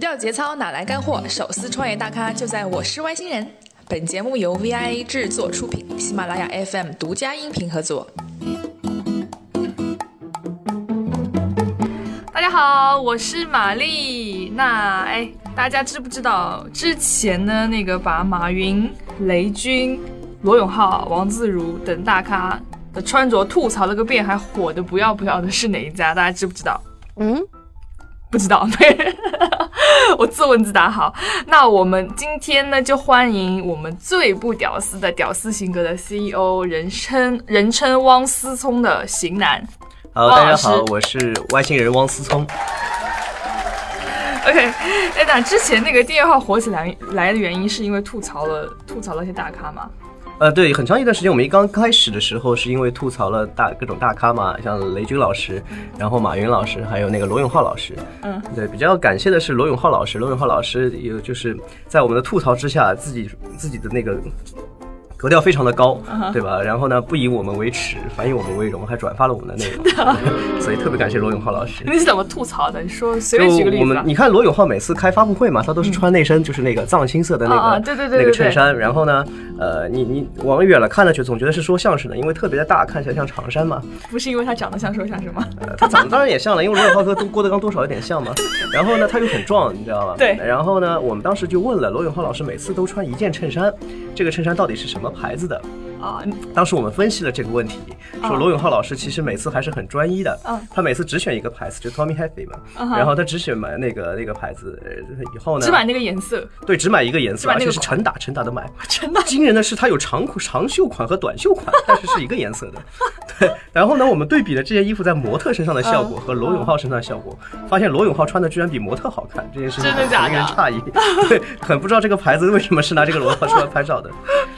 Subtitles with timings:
[0.00, 1.22] 掉节操哪来干货？
[1.28, 3.46] 手撕创业大咖就在我是外星人。
[3.86, 8.08] 本节目由 VIA 制作出品，喜马拉雅 FM 独家音频合作。
[12.32, 14.50] 大家好，我是玛丽。
[14.56, 18.90] 那哎，大家知不知道之前呢那个把马云、
[19.26, 20.00] 雷军、
[20.40, 22.58] 罗永浩、王自如等大咖
[22.94, 26.14] 的穿着吐槽了个遍，还火的不要不要的是哪一家？
[26.14, 26.80] 大家知不知道？
[27.16, 27.38] 嗯，
[28.30, 29.14] 不知道，没，
[30.18, 30.90] 我自问自答。
[30.90, 31.14] 好，
[31.46, 39.66] 那我们今天呢，就欢迎我们最不屌丝的屌丝型格的 CEO，人称人称汪思聪的型男。
[40.12, 42.46] 好，大家好，我是外星人汪思聪。
[44.46, 49.88] OK，哎，那之前那个订阅号火起来来的原因，是因为吐槽了吐槽了一些大咖吗？
[50.40, 55.62] 呃，对，很长一段时间，我们一刚开始的时候，是因为吐槽了大各种大咖嘛，像雷军老师，
[55.98, 57.94] 然后马云老师，还有那个罗永浩老师。
[58.22, 61.54] 嗯，对，比较感谢的是罗永浩老师，罗永浩老师有就是
[61.88, 64.18] 在我们的吐槽之下，自己自己的那个。
[65.20, 66.00] 格调非常的高，
[66.32, 66.62] 对吧？
[66.62, 69.84] 然后呢，不以我们为耻，反以我们为荣，还转发了我们的内容，
[70.58, 71.84] 所以特别感谢罗永浩老师。
[71.84, 72.80] 你是怎么吐槽的？
[72.80, 73.88] 你说随就便举个例子吧，。
[73.90, 79.22] 我们你看罗永浩每次开发布会嘛，他都是穿那身就是那个藏青色的那个、对对对那个衬衫，然后呢，
[79.58, 83.82] 呃，你你往远了看了去，总觉得是说相声的，因为特别的大，看起来像长衫嘛。
[84.10, 85.46] 不是因为他长得像说相声吗？
[85.60, 88.32] 呃他长得当然也像了，因为罗永浩和郭德纲多少有点像嘛。
[88.72, 90.14] 然后呢，他又很壮，你知道吗？
[90.16, 93.70] 对然后呢，我们当时就问了罗永浩老师，每次都穿一件衬衫，
[94.14, 95.60] 这个衬衫到底是什么牌子的？
[96.00, 97.78] 啊，当时我们分析了这个问题，
[98.26, 108.68] 说罗永浩老师其实每次还是很专一的，嗯他每次只选一个牌子，就 Tommy Hilfiger 嘛，嗯然后他只选买那个那个牌子，呃以后呢，只买那个颜色，对，只买一个颜色，而且是成打成打的买。
[108.88, 109.20] 真的。
[109.22, 112.82] 惊人的是，它有长裤、长袖款和短袖款， 但是是一个颜色的。
[113.38, 121.28] 对，然后呢，我们对比了这件衣服在模特身上的效果嗯和罗永浩身上的效果，发现罗永浩穿的居然比模特好看，这件事情真的假的很令人诧异。
[121.28, 124.10] 对，很不知道这个牌子为什么是拿这个罗永浩出来拍照的。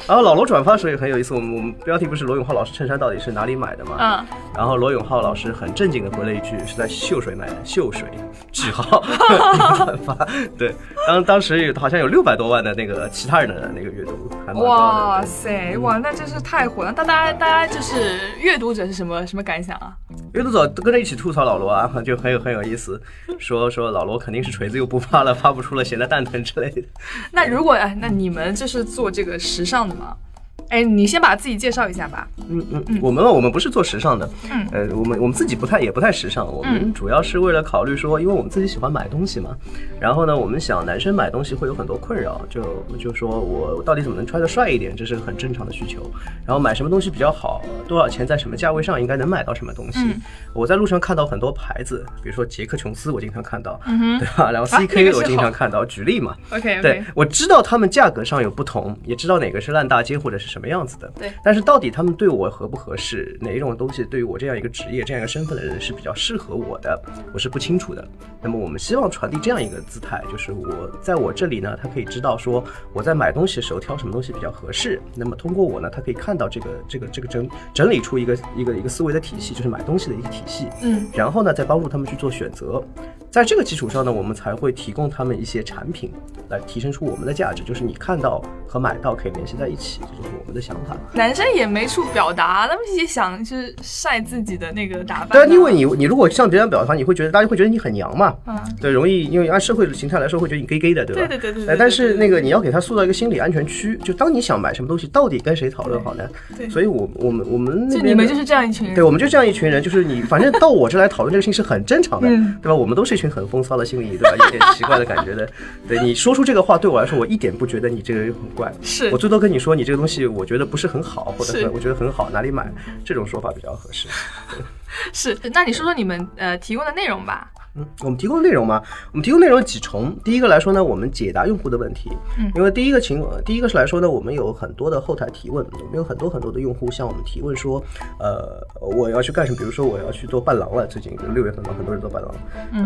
[0.09, 3.97] 然后老罗转发的时候也很有意思，我们我们标题不是罗永浩老师衬衫到底是哪里买的嘛？
[3.98, 8.08] 嗯，然后罗永浩老师很正经的回了一句是在秀水买的，秀水
[8.53, 9.03] 句号
[10.06, 10.14] 发。
[10.56, 10.72] 对，
[11.08, 15.25] 当当时有好像有六百多万的那个其他人的那个阅读，还蛮高哇。
[15.25, 16.94] 塞，哇，那真是太火了！
[16.97, 19.92] 那大家大家就是阅读者是什么什么感想啊？
[20.34, 23.03] 阅读者都跟着一起吐槽老罗啊，就很有很有意思，
[23.41, 26.82] 说说老罗肯定是锤子又不发了，发不出了，闲得蛋疼之类的。
[27.32, 30.16] 那如果哎，那你们就是做这个时尚的吗？
[30.72, 32.27] 哎，你先把自己介绍一下吧。
[32.49, 39.55] 嗯嗯，我们我们不是做时尚的，嗯呃，我们我们自己不太也不太时尚，我们主要是为了考虑说，因为我们自己喜欢买东西嘛，
[40.00, 42.62] 然后呢，我们想男生买东西会有很多困扰，就
[42.99, 46.10] 就说我到底怎么能穿得帅一点，这是很正常的需求。
[46.47, 49.99] 然后买什么东西比较好，多少钱在什么价位上应该能买到什么东西。
[50.00, 50.19] 嗯
[50.54, 54.50] 我在路上看到很多牌子，比如说杰克琼斯，我经常看到，嗯哼对吧？
[54.50, 56.37] 然后 CK 我经常看到，举例嘛。
[56.50, 61.11] OK 对 OK，，我知道他们价格上有不同，也知道哪个是烂大街或者是什么样子的。
[61.19, 67.00] 对但是到底他们对我合不合适，哪一种东西对于我这样一个职业、这样一个身份的人是比较适合我的，
[67.33, 68.06] 我是不清楚的。
[68.41, 72.62] 那么我们希望传递这样一个姿态，就是我在我这里呢，他可以知道说
[72.93, 75.01] 我在买东西的时候挑什么东西比较合适。
[75.15, 80.67] 那么通过我呢，他可以看到这个这个这个整整理出一个一个一个思维的体系，就是买东西的一个体系。
[80.83, 82.83] 嗯，然后呢，再帮助他们去做选择。
[83.32, 86.12] 在这个基础上呢，我们才会提供他们一些产品，
[86.50, 90.94] 来提升出我们的价值，就是你看到和买到可以联系在一起，这就是我们的想法。
[91.15, 101.26] 男生也没处表达，他们也想就是晒自己的那个打扮、对啊，因为你你如果向别人表达，你会觉得大家会觉得你很娘嘛，嗯，对，容易因为按社会的形态来说，会觉得你 gay gay 的，对吧？
[101.26, 106.28] 对对对对但是那个你要给他塑造一个心理安全区，就当你想买什么东西，到底跟谁讨论好呢？
[106.54, 108.94] 对所以我我们我们那就你们就是这样一群人。
[108.94, 112.75] 对，我们就这样一群人，就是你，反正到我这来讨论这个事情是很正常的，嗯对吧？
[112.75, 114.37] 我们都是一群很风骚的心理，对吧？
[114.44, 115.49] 有点奇怪的感觉的。
[115.87, 118.72] 对你说出这个话，对我来说，我一点不觉得你这个人很怪。
[118.83, 122.71] 是我最多跟你说，你这个东西我觉得不是很好，或者我觉得很好，哪里买？
[123.05, 124.09] 这种说法比较合适。
[125.15, 127.48] 是，那你说说你们呃提供的内容吧。
[127.74, 128.83] 嗯，我们提供内容嘛，
[129.13, 130.15] 我们提供内容有几重。
[130.24, 132.10] 第一个来说呢，我们解答用户的问题。
[132.39, 137.83] 嗯因为第一个情况，第一个是来说呢，我们有很多的后台提问，我们有很多很多的用户向我们提问说，
[138.19, 139.59] 呃，我要去干什么？
[139.59, 142.34] 比如说我要去做伴郎了，最近六月份嘛，很多人做伴郎，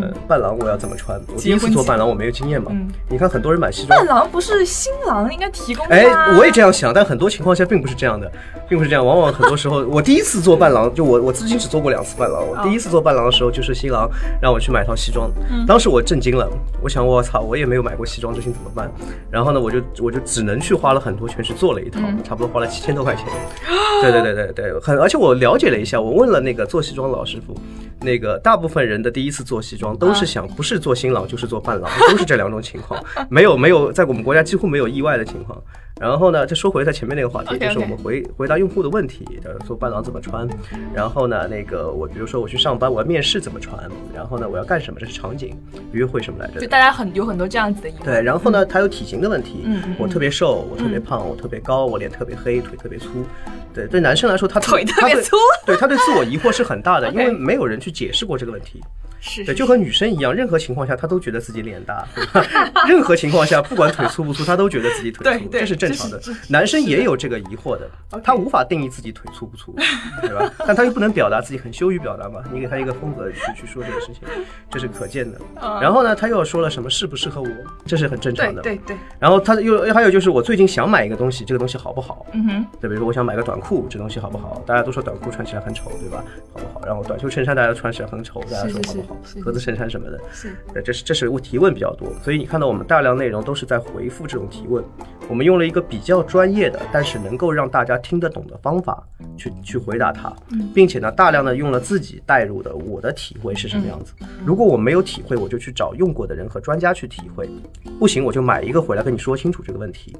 [0.00, 1.20] 呃，伴郎我要怎么穿？
[1.34, 2.70] 我第一次做伴郎，我没有经验嘛。
[2.72, 8.30] 嗯你看很多人买西装伴，郎不是新郎应该提供的哎？，我也这样想，但很多情况下并不是这样的，
[8.68, 9.04] 并不是这样。
[9.04, 12.46] 往往很多时候， 我第一次做伴郎，就我我自己只做过两次伴郎。
[12.46, 14.08] 我第一次做伴郎的时候，就是新郎
[14.40, 15.30] 让我去买套西装，
[15.66, 16.48] 当时我震惊了，
[16.82, 18.90] 我想我操，我也没有买过西装，这行怎么办？
[19.30, 23.24] 然后呢，我就我就只能去花了很多钱去做了一套，差不多花了七千多块钱。
[24.02, 27.54] 对对对对对，很，而且我了解了一下，我问了那个做西装的老师傅，
[28.00, 35.60] 那个大部分人的第一次做西装都是想不是做新郎就是做伴郎， 都是这两种情况， 没有没有在我们国家几乎没有意外的情况。
[35.98, 40.46] 然后呢，再说回在前面那个话题，就是我们回回答用户的问题，呃，做伴郎怎么穿？
[40.92, 43.82] 然后呢，那个我比如说我去上班，我要面试怎么穿？
[44.14, 45.00] 然后呢，我要干什么？
[45.00, 45.58] 这是场景，
[45.92, 46.60] 约会什么来着的？
[46.60, 48.02] 就大家很有很多这样子的疑问。
[48.04, 49.64] 对，然后呢，他有体型的问题，
[49.98, 53.08] 我特别瘦，我特别胖，我特别高，我脸特别黑，腿特别粗。
[53.72, 55.34] 对，对男生来说，他腿特别粗
[55.64, 58.80] 对他对自我疑惑是很大的，因为没有人去解释过这个问题。
[58.80, 62.44] 对，是对就和女生一样，任何情况下她都觉得自己脸大， 对吧？
[62.86, 66.20] 任何情况下，不管腿粗不粗，她都觉得自己腿粗，这是正常的。
[66.48, 67.88] 男生也有这个疑惑的，
[68.22, 69.74] 他无法定义自己腿粗不粗，
[70.20, 70.52] 对吧？
[70.66, 72.42] 但他又不能表达自己，很羞于表达嘛。
[72.52, 74.22] 你给他一个风格去去说这个事情，
[74.70, 75.38] 这是可见的。
[75.62, 77.48] 嗯然后呢，他又说了什么适不适合我，
[77.86, 78.62] 这是很正常的。
[78.62, 82.26] 对对对，然后他又还有就是，我最近想买一个东西，这个东西好不好？
[82.32, 84.62] 嗯哼，对，比如说我想买个短裤，这东西好不好？
[84.66, 86.24] 大家都说短裤穿起来很丑，对吧？
[86.54, 86.86] 好不好？
[86.86, 89.44] 然后短袖衬衫大家穿起来很丑，大家说好不好是是是？
[89.44, 94.82] 格子衬衫什么的，是对，这是这是提问比较多，所以你看到我们大量内容都是在回复这种提问。
[95.28, 99.06] 我们用了一个比较专业的，但是能够让大家听得懂的方法
[99.36, 100.34] 去去回答它，
[100.74, 104.14] 并且呢，大量的用了自己带入的我的体会是什么样子。
[104.44, 107.50] 如果我没有体会，我就去找用过的人和专家去体会，
[107.98, 110.16] 不行我就买一个回来跟你说清楚这个问题。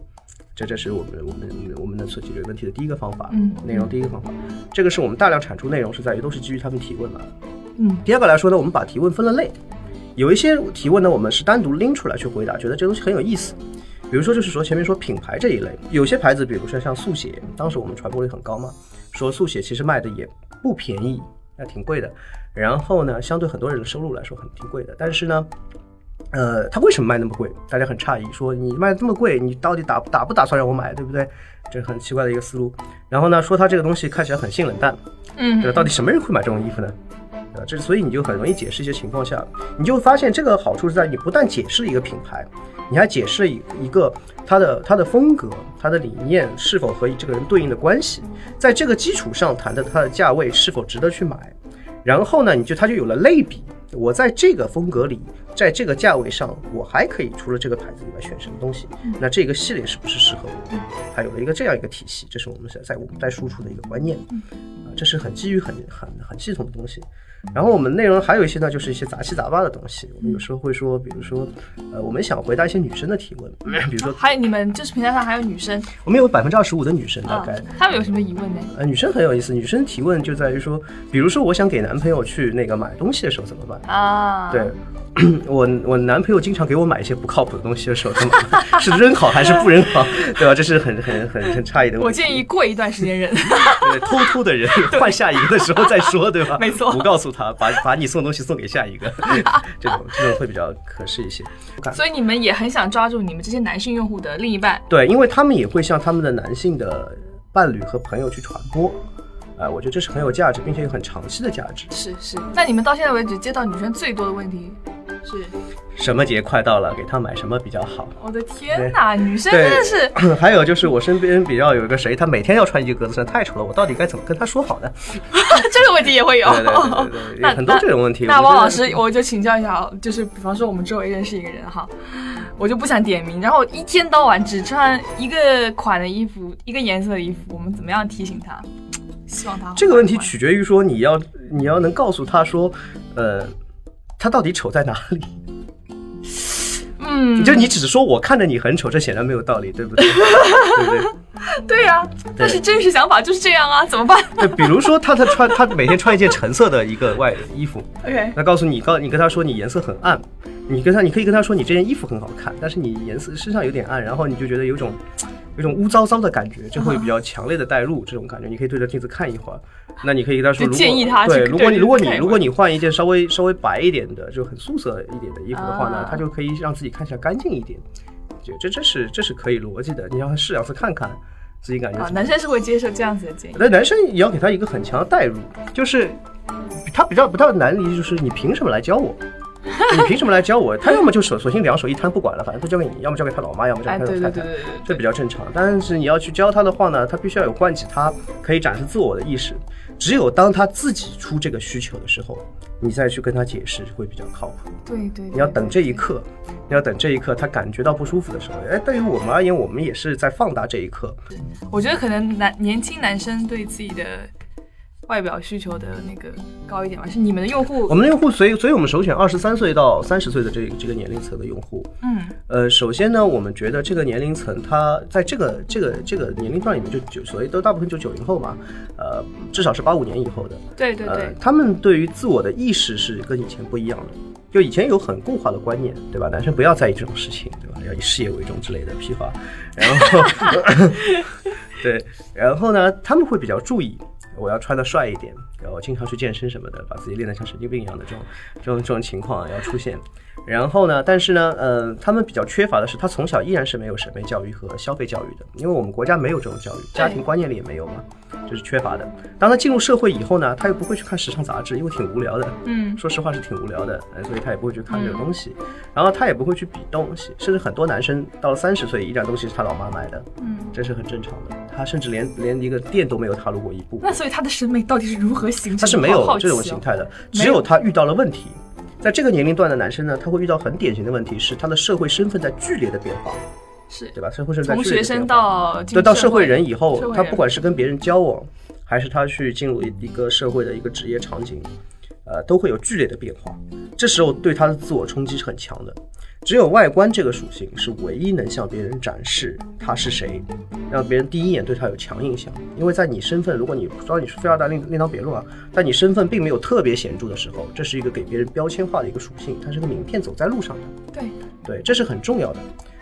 [0.56, 4.32] 这这是我们我们我们能所解决问题的第一个方法，嗯内容第一个方法，
[4.72, 7.20] 这个是我们大量产出内容是在于都是基于他们提问嘛，
[7.76, 9.50] 嗯第二个来说呢，我们把提问分了类，
[10.14, 13.54] 有一些提问呢，我们是单独拎出来去回答，觉得这东西很有意思。
[14.10, 18.72] 比如说，就是说前面说品牌这一类，有些牌子，比如说像速写，当时我们传播率很高嘛，
[19.12, 20.26] 说速写其实卖的也
[20.62, 21.20] 不便宜，
[21.56, 22.10] 那挺贵的。
[22.54, 25.46] 然后呢，相对很多人的收入来说很挺贵的，但是呢，
[26.32, 27.50] 呃，它为什么卖那么贵？
[27.69, 31.26] 大家很诧异，说你卖这么贵，你到底打打不打算让我买，对不对？
[31.70, 32.73] 这很奇怪的一个思路。
[33.08, 34.96] 然后呢，说它这个东西看起来很性冷淡，
[35.37, 35.76] 嗯对吧？
[35.76, 36.93] 到底什么人会买这种衣服呢？
[37.55, 37.64] 对吧？
[37.67, 39.44] 这所以你就很容易解释一些情况下，
[39.78, 42.44] 你就发现这个好处是在你不但解释了一个品牌，
[42.90, 44.12] 你还解释了一一个
[44.44, 45.49] 它的它的风格、
[45.81, 48.23] 它的理念是否和这个人对应的关系，
[48.58, 51.37] 在这个基础上谈的它的价位是否值得去买，
[52.05, 53.64] 然后呢，你就它就有了类比。
[53.93, 55.20] 我在这个风格里，
[55.56, 58.86] 在这个价位上，我还可以除了这个牌子以外选什么东西？
[59.18, 60.78] 那这个系列是不是适合我？
[61.14, 64.16] 它有了一个这样一个体系，这是我们在在我们在输出的一个观念。
[64.18, 67.02] 啊，这是很基于很很很系统的东西。
[67.54, 70.10] 然后我们内容还有一些呢，就是一些杂七杂八的东西。
[70.16, 71.46] 我们有时候会说，比如说，
[71.92, 73.52] 呃，我们想回答一些女生的提问，
[73.88, 78.60] 比如说，还有你们就是平台上还有女生我们有百分之二十五的女生大啊概。，她们有什么疑问呢？
[78.78, 80.80] 呃，女生很有意思，女生提问就在于说，
[81.12, 83.80] 比如说我想给男朋友去那个买东西的时候怎么办？
[83.86, 84.68] 啊，对，
[85.46, 90.04] 我我男朋友经常给我买一些不靠谱的东西的时候，怎么办是扔好还是不扔好？
[90.38, 90.54] 对吧？
[90.54, 92.04] 这是很很很很诧异的问题。
[92.04, 93.30] 我建议过一段时间扔。
[93.92, 94.68] 对，偷偷的人
[95.00, 96.58] 换下一个的时候再说，对吧？
[96.60, 99.10] 没错不告诉他，把把你送东西送给下一个，
[99.80, 101.42] 这种这种会比较合适一些。
[101.94, 104.80] 所以你们也很想抓住你们这些男性用户的另一半。
[104.88, 107.10] 对，因为他们也会向他们的男性的
[107.52, 108.92] 伴侣和朋友去传播，
[109.58, 111.86] 啊、我觉得这是很有价值，并且有很长期的价值。
[111.90, 112.36] 是是。
[112.54, 114.72] 那你们到现在为止接到女生最多的问题
[115.26, 115.44] 是？
[115.96, 118.06] 什么节快到了，给他买什么比较好？
[118.23, 124.90] 我的天哪，女生真的是 还有就是我身边比较有一个谁，他每天要穿一个格子衫，太丑了，我到底该怎么跟他说好呢？
[125.73, 126.49] 这个问题也会有。
[126.50, 128.26] 对对对对对，那很多这种问题。
[128.26, 131.88] 那汪老师，我就请教一下啊，就是比方说我们周围认识一个人哈，
[132.59, 138.61] 我就不想点名，然后一天到晚只穿一个款的衣服，一个颜色的衣服，我们怎么样提醒他？
[139.26, 142.71] 希望他这个问题取决于说你要你要能告诉他说，
[143.16, 143.45] 呃，
[144.18, 145.20] 他到底丑在哪里？
[146.99, 150.04] 嗯，就你只是说我看着你很丑，这显然没有道理，对不对？
[150.11, 151.00] 对不对？
[151.66, 152.02] 对呀、
[152.37, 160.20] 但是真实想法就是这样啊，怎么办对， 比如说他他穿他每天穿一件橙色的一个外衣服，？OK，那告诉你告你跟他说你颜色很暗，
[160.68, 164.92] 你跟他你可以跟他说你这件衣服很好看，但是你颜色身上有点暗，然后你就觉得有种
[165.56, 168.48] 有种污糟糟的感觉，就会比较强烈的带入这种感觉。
[168.48, 169.60] 你可以对着镜子看一会儿，
[170.04, 177.78] 那你可以跟他说，如果建议他对，如果你如果你如果你换一件稍微稍微白一点的，就很素色一点的衣服的话呢啊，他就可以让自己看起来干净一点。
[178.42, 181.10] 就这这是这是可以逻辑的，你让他试两次看看，
[181.60, 183.54] 自己感觉啊，男生是会接受这样子的建议。
[183.58, 185.38] 那男生也要给他一个很强的代入，
[185.72, 186.10] 就是
[186.92, 189.16] 他比较不太难理解，就是你凭什么来教我？
[189.99, 190.76] 你凭什么来教我？
[190.76, 195.46] 他要么就手索性两手一摊不管了，反正都交给你，要么交给他老妈，要么交哎，给他老太太对对对，对这比较正常。
[195.52, 199.54] 但是你要去教他的话呢，他必须要有唤起他可以展示自我的意识。
[199.99, 202.38] 只有当他自己出这个需求的时候，
[202.80, 204.70] 你再去跟他解释会比较靠谱。
[204.85, 206.23] 对对对，你要等这一刻，
[206.68, 208.58] 你要等这一刻他感觉到不舒服的时候。
[208.70, 211.16] 哎，对于我们而言，我们也是在放大这一刻。
[211.73, 214.04] 我觉得可能男年轻男生对自己的
[215.08, 216.28] 外表需求的那个
[216.66, 217.06] 高一点吗？
[217.06, 217.94] 是你们的用户我？
[217.94, 221.84] 们的用户，所以所以我们首选二十三岁到三十岁的这这个年龄层的用户。
[222.02, 228.56] 嗯呃，首先呢，我们觉得这个年龄层，它在这个这个这个年龄段里面就，九所谓都大部分就九零后嘛，
[228.96, 234.06] 呃，至少是八五年以后的，呃对对对，，他们对于自我的意识是跟以前不一样的。
[234.52, 236.28] 就以前有很固化的观念，对吧？
[236.28, 237.78] 男生不要在意这种事情，对吧？
[237.86, 239.30] 要以事业为重之类的屁话。
[239.76, 240.22] 然后，
[241.82, 243.98] 对，然后呢，他们会比较注意，
[244.37, 245.35] 我要穿的帅一点，
[245.66, 249.99] 然后经常去健身什么的，把自己练得像神经病一样的这种这种这种情况要出现。
[250.46, 257.94] 然后呢，但是呢，呃，他们比较缺乏的是，他从小依然是没有审美教育和消费教育的，因为我们国家没有这种教育，家庭观念里也没有嘛，
[258.49, 259.11] 这是缺乏的。
[259.40, 262.46] 当他进入社会以后呢，他又不会去看时尚杂志，因为挺无聊的。
[262.66, 265.56] 嗯说实话是挺无聊的，呃所以他也不会去看这个东西，
[265.94, 271.56] 然后他也不会去比东西，甚至很多男生到了三十岁，依然东西是他老妈买的，嗯，这是很正常的。
[271.76, 275.80] 他甚至连连一个店都没有踏入过一步，那所以他的审美到底是如何形成的？
[275.80, 278.46] 他是没有这种哦形态的，只有他遇到了问题。
[279.00, 283.32] 在这个年龄段的男生呢，他会遇到很典型的问题，是他的社会身份在剧烈的变化，
[283.88, 284.30] 是对吧？
[284.30, 288.42] 社会身份在从学生剧烈地变化到对，到社会会人以后他不管是跟别人交往，
[288.84, 291.62] 还是他去进入一一个社会的一个职业场景，
[292.26, 293.56] 呃，都会有剧烈的变化。
[293.97, 295.95] 这时候对他的自我冲击是很强的。
[296.45, 300.40] 只有外观这个属性是唯一能向别人展示他是谁，
[300.92, 302.52] 让别人第一眼对他有强印象。
[302.78, 310.83] 因为在你身份，如果你不知道你是富二代另另当别论啊，但你身份并没有特别显著的时候，这是一个给别人标签化的一个属性，它是个名片走在路上的。
[311.12, 311.30] 对
[311.64, 312.61] 对，这是很重要的。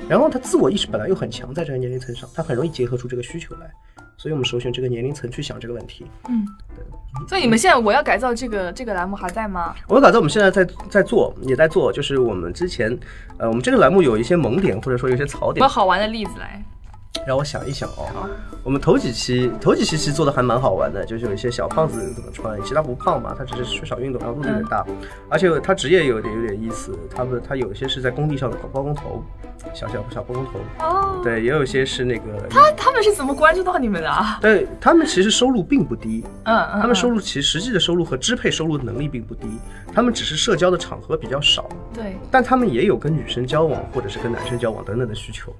[0.08, 3.70] 然后他自我意识本来又很强，在这个年龄层上，他很容易结合出这个需求来，
[4.16, 6.06] 所以我们首选这个年龄层去想这个问题。
[6.28, 9.74] 嗯，对所以你们现在我要改造这个这个栏目还在吗？
[9.88, 12.96] 我要改造我们现在在在做，也在做，就是我们之前，
[13.38, 16.62] 呃，我们这个栏目有一些萌点，或者说有一些槽点有，好玩的例子来。
[17.26, 18.28] 让我想一想哦。
[18.62, 24.84] 我们头几期头几期其实做的还蛮好玩的，就是有一些小胖子怎么穿，其实他不胖嘛，他只是缺少运动，然后肚子有点大，
[25.30, 29.22] 而且他职业有点有点意思，他们他有一些是在工地上的包工头，
[29.72, 34.38] 小小小包工头，哦，对，也有一些是那个他他们是怎么关注到你们的啊？
[34.40, 39.46] 对他们其实收入并不低，嗯嗯，他们收入入其实实际的收入和支配收入的能力并不低，
[39.94, 42.16] 他们只是社交的场合比较少，对。
[42.28, 45.54] 但他们也有跟女生交往或者是跟男生交往等等的需求。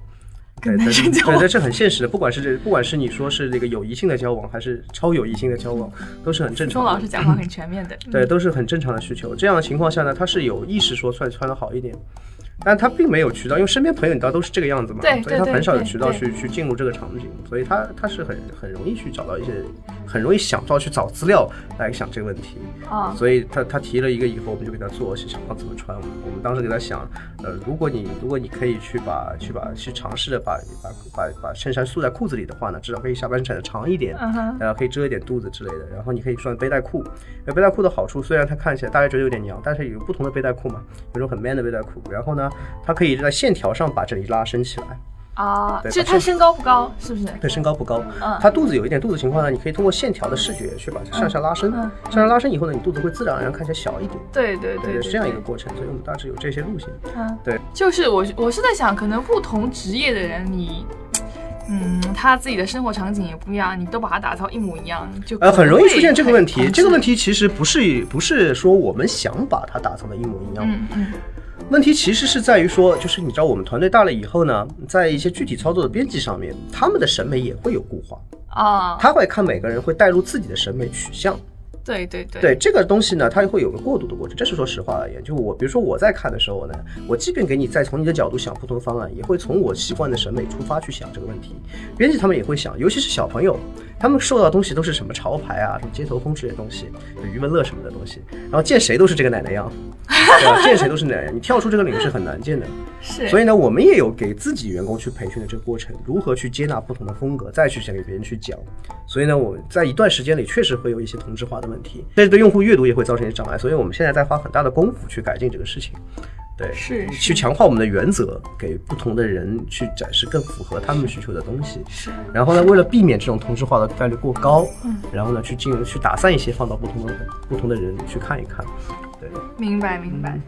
[0.61, 5.91] 跟对男生交往对对， 这很现实的，不管是这，不管是你说是这个友谊性的交往，还是超友谊性的交往，
[6.23, 6.73] 都是很正常的。
[6.73, 7.97] 钟老师讲话很全面的。
[8.11, 9.35] 对，都是很正常的需求。
[9.35, 11.93] 这样的情况下呢，他是有意识说穿穿的好一点，
[12.63, 19.51] 但他并没有渠道，因为身边朋友你知道都是这个样子嘛，所以他很少有渠道去去进入这个场景，所以他他是很很容易去找到一些，
[20.05, 21.47] 很容易想到去找资料
[21.77, 22.57] 来想这个问题。
[22.89, 25.95] 啊，所以他他提了一个以后，我们就给他做是想要怎么穿。
[25.97, 27.07] 我们当时给他想，
[27.43, 35.85] 呃，如果你如果你可以去把去把去尝试着把把把把衬衫束在裤子里的话呢，至少可以下半身穿的长一点，嗯，然后可以遮一点肚子之类的。
[35.93, 37.03] 然后你可以穿背带裤，
[37.45, 40.81] 背带裤的好处虽然它看起来大家觉得有点娘，但是有不同的背带裤嘛，
[41.13, 42.01] 有种很 man 的背带裤。
[42.11, 42.44] 然后呢，
[42.85, 44.85] 它可以在线条上把这里拉伸起来。
[45.35, 47.25] 啊，对把其实他身高不高，是不是？
[47.41, 54.17] 对，身高不高，嗯他肚子有一点肚子情况呢，你可以通过线条的视觉去把它向下拉伸，嗯向下拉伸以后呢，你肚子会自然而然看起来小一点。
[54.31, 56.87] 对对对是这样一个过程，所以我们大致有这些路线。
[57.17, 60.85] 嗯，对，就是我我是在想，可能不同职业的人，你。
[61.67, 66.69] 嗯，他自己的生活场景也不一样，你都把它打造一模一样，就呃，很容易出现这个问题。
[66.69, 71.07] 这个问题其实不是不是说我们想把它打造的一模一样，嗯嗯
[71.69, 78.19] 问题其实是在于说，就是你知道我们团队大了以后呢，在一些具体操作的编辑上面，他们的审美也会有固化，
[78.49, 81.39] 啊，他会看每个人会带入自己的审美取向。
[81.85, 84.35] 对对对对这个东西呢，它会有个过渡的过程。
[84.35, 86.73] 这是说实话而言，就我比如说我在看的时候呢，
[87.07, 91.55] 我即便给你再从你的角度想不同的方案，也会从我习惯的审美出发去想这个问题。
[91.95, 93.59] 编辑他们也会想，尤其是小朋友，
[93.99, 99.71] 他们受到的东西都是什么潮牌啊、什么街头风之类的东西，就余文乐什么的东西，然后见谁都是这个奶奶样，
[100.07, 100.61] 对吧？
[100.63, 102.65] 见谁都是奶奶样，你跳出这个领域是很难见的。
[102.99, 108.57] 是，所以呢，我们也有给自己员工去培训的这个过程，如何去接纳不同的风格，再去想给别人去讲。
[109.05, 113.57] 所以呢，我在一段时间里确实会有一些同质化的问题，这对用户阅读也会造成一些障碍。
[113.57, 115.93] 所以我们现在在花很大的功夫去改进这个事情。
[116.57, 121.81] 对，是是去强化我们的原则，给不同的人去展示更符合他们需求的东西。
[121.89, 127.13] 是然后呢，为了避免这种同质化的概率过高，嗯，然后呢，去进入去打散一些，放到不同的
[127.49, 128.65] 不同的人去看一看。
[129.19, 130.39] 对，明白明白。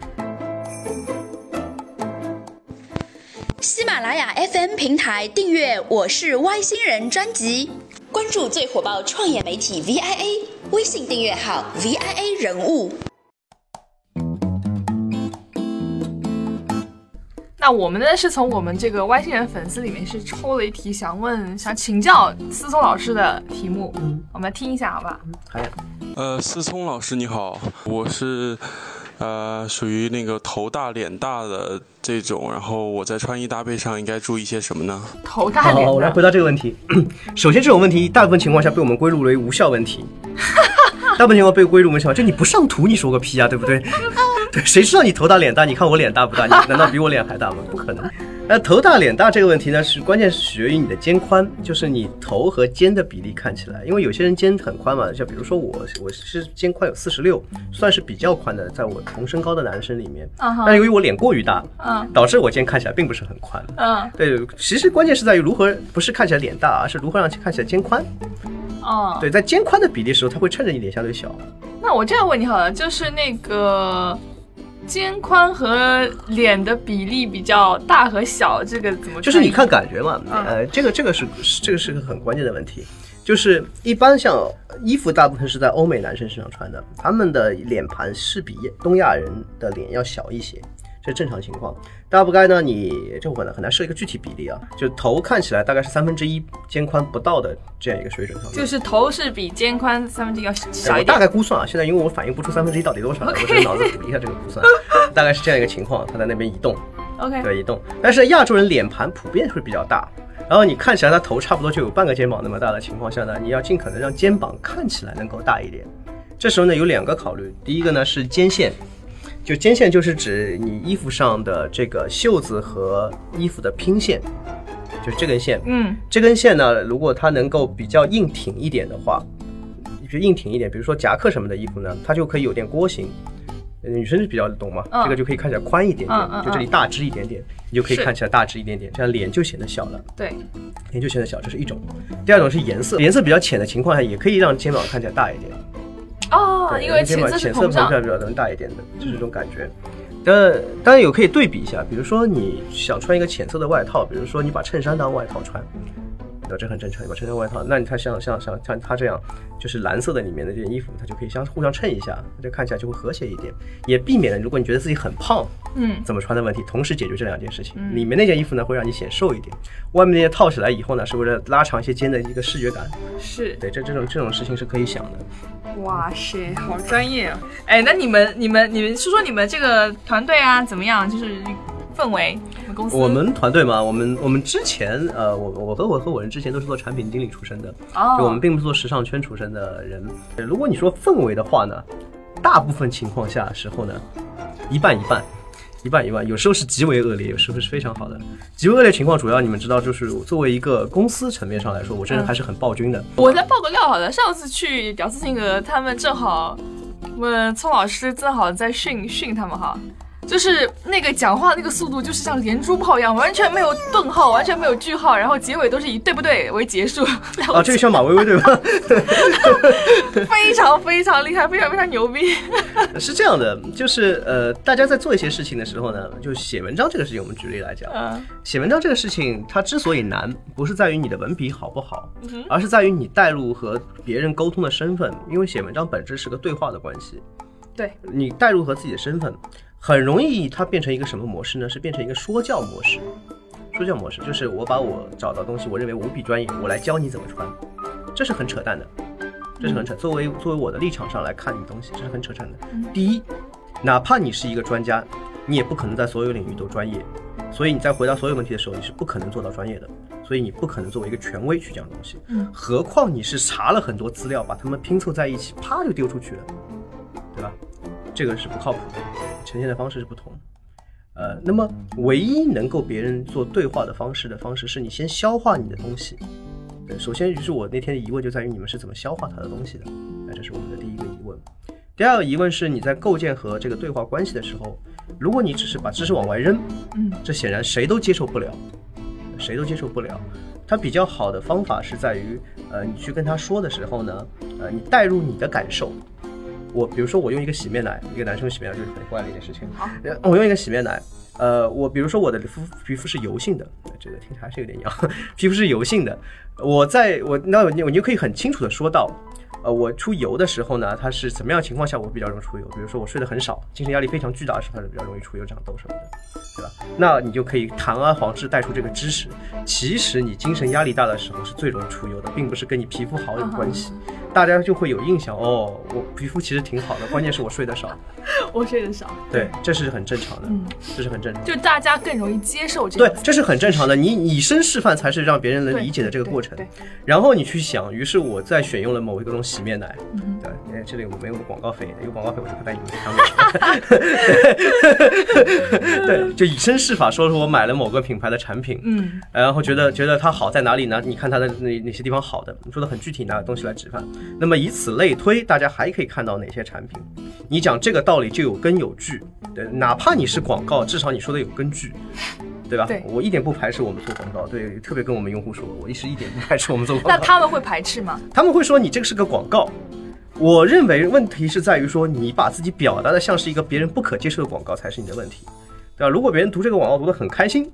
[3.60, 7.70] 喜马拉雅 FM 平台订阅《我是外星人》专辑，
[8.10, 12.90] 关注最火爆创业媒体 VIA 微信订阅号 VIA 人物。
[17.58, 25.20] 那我们呢是从我们这个外星人粉丝里面是抽了一题，想问想请教思聪老师的题目，嗯我们来听一下，好吧？
[25.50, 25.68] 好呀，
[26.16, 28.56] 呃，思聪老师你好，我是
[29.18, 35.00] 呃属于那个头大脸大的这种，然后我在穿衣搭配上应该注意些什么呢？
[35.24, 36.76] 头大好，脸我来回，答这个问题。
[37.36, 40.04] 首先，这种问题大部分情况下被我们归入为无效问题。
[41.18, 43.82] 大部分情况被归入无效，就你不上图，你说个屁啊，对不对？
[44.52, 45.64] 对，谁知道你头大脸大？
[45.64, 46.46] 你看我脸大不大？
[46.46, 47.56] 你难道比我脸还大吗？
[47.70, 48.08] 不可能。
[48.50, 53.84] 那头大脸大这个问题呢，是关键是取决于你的肩宽，就是你头和肩的比例看起来。
[53.84, 60.26] 因为有些人肩很宽嘛，像比如说我，我是肩宽有四十六，算是比较宽的，在我同身高的男生里面。
[60.38, 63.62] 嗯哼但由于我脸过于大，嗯导致我肩看起来并不是很宽。
[63.76, 68.02] 嗯对，其实关键是在于如何，不是看起来脸大，而是如何让看起来肩宽。
[68.80, 71.34] 哦，对，在肩宽的比例时候，它会趁着你脸相对小。
[71.82, 74.18] 那我这样问你好了，就是那个
[74.88, 79.20] 肩宽和脸的比例比较大和小，这个怎么？
[79.20, 82.84] 就是你看，感觉嘛，嗯呃，这个这个是是这个是个很关键的问题。
[83.22, 84.50] 就是一般像
[84.82, 89.30] 衣服，大部分是在欧美男生身上穿的，他们的脸盘是比东亚人
[89.60, 90.58] 的脸要小一些，
[91.08, 91.74] 这是正常情况。
[92.10, 98.52] 大不该呢，你这我呢很难设一个具体比例啊，就头看起来大概是三分之一肩宽不到的这样一个水准上。
[98.52, 101.18] 就是头是比肩宽三分之一要哎小一点我大。
[101.18, 104.62] 概估算啊，现在因为我反应不出三分之一到底多少，我只是脑子补一下这个估算，
[105.14, 106.76] 大概是这样一个情况，它在那边移动
[107.18, 107.80] ，OK，对，移动。
[108.02, 110.06] 但是亚洲人脸盘普遍会比较大，
[110.46, 115.86] 然后你看起来他头差不多就有半个肩膀那么大的情况下呢，你要尽可能让肩膀看起来能够大一点。
[116.38, 118.72] 这时候呢有两个考虑，第一个呢是肩线，
[119.48, 124.20] 就肩线就是指你衣服上的这个袖子和衣服的拼线，
[125.02, 125.58] 就这根线。
[125.64, 129.24] 嗯这根线呢，如果它能够比较硬挺一点的话，
[130.12, 133.08] 就硬挺一点，比如说夹克什么的衣服呢，它就可以有点锅型。
[133.80, 140.30] 呃女生是比较懂嘛，嗯这个就可以看起来宽一点点，就这里大只一点点，你就可以看起来大只一点点，这样脸就显得小了，对，
[140.90, 141.80] 脸就显得小，这是一种。
[142.26, 145.50] 第二种是颜色，颜色比较浅的情况下，也可以让肩膀看起来大一点。
[146.30, 149.68] 哦，对，因为浅色是浅色膨膨胀，比较能大一点的，就是这种感觉。
[150.24, 150.52] 但
[150.84, 155.62] 当然有可以对比一下，比如说你想穿一个浅色的外套，比如说你把衬衫当外套穿，
[156.48, 156.56] 对吧？
[156.58, 157.04] 这很正常。
[157.04, 159.20] 你把衬衫外套，那你看像像像像他这样，
[159.60, 163.52] 就是蓝色的里面的这件衣服，它就可以相互相衬一下，这看起来就会和谐一点，
[163.86, 167.74] 也避免了如果你觉得自己很胖嗯，怎么穿的问题，同时解决这两件事情。
[167.76, 169.54] 嗯里面那件衣服呢会让你显瘦一点，
[169.92, 172.88] 外面那件套起来以后呢是为了拉长一些肩的一个视觉感。
[173.18, 175.18] 是，对，这这种这种事情是可以想的。
[175.82, 177.38] 哇塞，好专业啊！
[177.66, 181.08] 哎，那你们你们你们说说你们这个团队啊怎么样？
[181.08, 181.36] 就是
[181.98, 190.06] 氛围，我们公司我们团队嘛，我们我们之前呃，我我和我和我人之前都是做产品经理出身的，哦，就我们并不是做时尚圈出身的人。
[190.36, 191.74] 如果你说氛围的话呢，
[192.40, 193.94] 大部分情况下时候呢，
[194.70, 195.20] 一半一半。
[195.84, 198.20] 一半一半，有时候是极为恶劣，有时候是非常好的。
[198.56, 203.02] 极为恶劣情况，主要你们知道，就是作为一个公司层面上来说，我这人还是很暴君的。
[203.14, 206.58] 我再爆个料好了，上次去屌丝性格，他们正好，
[207.16, 209.78] 我们聪老师正好在训训他们哈，
[210.28, 217.02] 就是那个讲话那个速度，就是像连珠炮一样，完全没有顿号，完全没有句号，然后结尾都是以对不对为结束，
[217.52, 218.60] 啊，这个像马薇薇 对吧？
[220.28, 222.36] 非常非常厉害，非常非常牛逼。
[223.00, 235.12] 是这样的，就是呃，大家在做一些事情的时候呢，就写文章这个事情，我们举例来讲，嗯写文章这个事情，它之所以难，不是在于你的文笔好不好，嗯而是在于你带入和别人沟通的身份。
[235.30, 237.22] 因为写文章本质是个对话的关系，
[237.74, 239.34] 对，你带入和自己的身份，
[239.78, 241.68] 很容易它变成一个什么模式呢？
[241.68, 242.98] 是变成一个说教模式。
[243.72, 247.48] 说教模式就是我把我找到东西，我认为无比专业，我来教你怎么穿，
[248.14, 248.86] 这是很扯淡的，
[249.60, 249.94] 这是很扯。
[249.94, 252.58] 作为作为我的立场上来看你东西，这是很扯淡的。
[252.92, 253.22] 第一，
[253.80, 255.04] 哪怕你是一个专家，
[255.46, 257.04] 你也不可能在所有领域都专业，
[257.52, 259.88] 所以你在回答所有问题的时候，你是不可能做到专业的，
[260.24, 262.18] 所以你不可能作为一个权威去讲东西。
[262.26, 266.42] 嗯何况你是查了很多资料，把它们拼凑在一起，啪就丢出去了，
[267.36, 267.52] 对吧？
[268.18, 268.98] 这个是不靠谱的，
[269.44, 270.32] 呈现的方式是不同。
[271.14, 276.16] 呃，那么唯一能够别人做对话的方式的方式，是你先消化你的东西。
[276.84, 279.84] 对，首先就是我那天的疑问就在于你们是怎么消化他的东西的，
[280.26, 281.38] 那这是我们的第一个疑问。
[281.94, 284.76] 第二个疑问是你在构建和这个对话关系的时候，
[285.16, 286.58] 如果你只是把知识往外扔，
[286.96, 288.52] 嗯这显然谁都接受不了，
[289.38, 290.20] 谁都接受不了。
[290.66, 292.40] 它比较好的方法是在于，
[292.72, 294.26] 呃，你去跟他说的时候呢，
[294.58, 295.92] 呃，你带入你的感受。
[296.78, 299.68] 我比如说我用一个洗面奶，一个男生用洗面奶就是很怪的一件事情。
[300.22, 301.02] 我用一个洗面奶，
[301.36, 303.66] 呃，我比如说我的肤皮肤是油性的，
[303.98, 304.92] 这个听起来还是有点娘，
[305.36, 306.16] 皮肤是油性的。
[306.56, 309.10] 我在我那我你就可以很清楚的说到，
[309.64, 312.64] 呃，我出油的时候呢，它是怎么样情况下我比较容易出油？
[312.74, 316.70] 比如说我睡得很少，精神压力非常巨大的时候，它是比较容易出油、长痘什么的，对吧？
[316.96, 319.28] 那你就可以堂而皇之带出这个知识，
[319.64, 323.92] 其实你精神压力大的时候是最容易出油的，并不是跟你皮肤好有关系。
[324.32, 327.90] 大家就会有印象哦，我皮肤其实挺好的，关键是我睡得少。
[328.52, 330.64] 我睡得少，对，这是很正常的，嗯
[330.96, 331.48] 这是很正常的。
[331.54, 333.96] 就大家更容易接受这个，，对这是很正常的。
[333.96, 336.56] 你以身示范才是让别人能理解的这个过程
[337.06, 339.96] 然后你去想，于是我在选用了某一个种洗面奶。
[340.14, 343.22] 嗯对，哎，这里我没有广告费，有广告费我就不带你们去看的。
[346.06, 351.00] 对，就以身试法，说说我买了某个品牌的产品，嗯，然后觉得觉得它好在哪里呢？
[351.04, 354.04] 你看它的哪哪些地方好的，你说的很具体，拿东西来指范。
[354.40, 357.00] 那么以此类推，大家还可以看到哪些产品？
[357.48, 359.22] 你讲这个道理就有根有据，
[359.54, 361.92] 对，哪怕你是广告，至少你说的有根据。
[362.68, 362.86] 对吧？
[362.86, 367.10] 对我一点不排斥我们做广告，对，特别跟我们用户说，我是一点不排斥我们做广告。
[367.10, 368.20] 那他们会排斥吗？
[368.32, 369.68] 他们会说你这个是个广告。
[370.38, 375.44] 我认为问题是在于说你把自己表达的像是一个别人不可接受的广告才是你的问题，
[375.96, 376.08] 对吧？
[376.08, 377.68] 如果别人读这个广告读得很开心，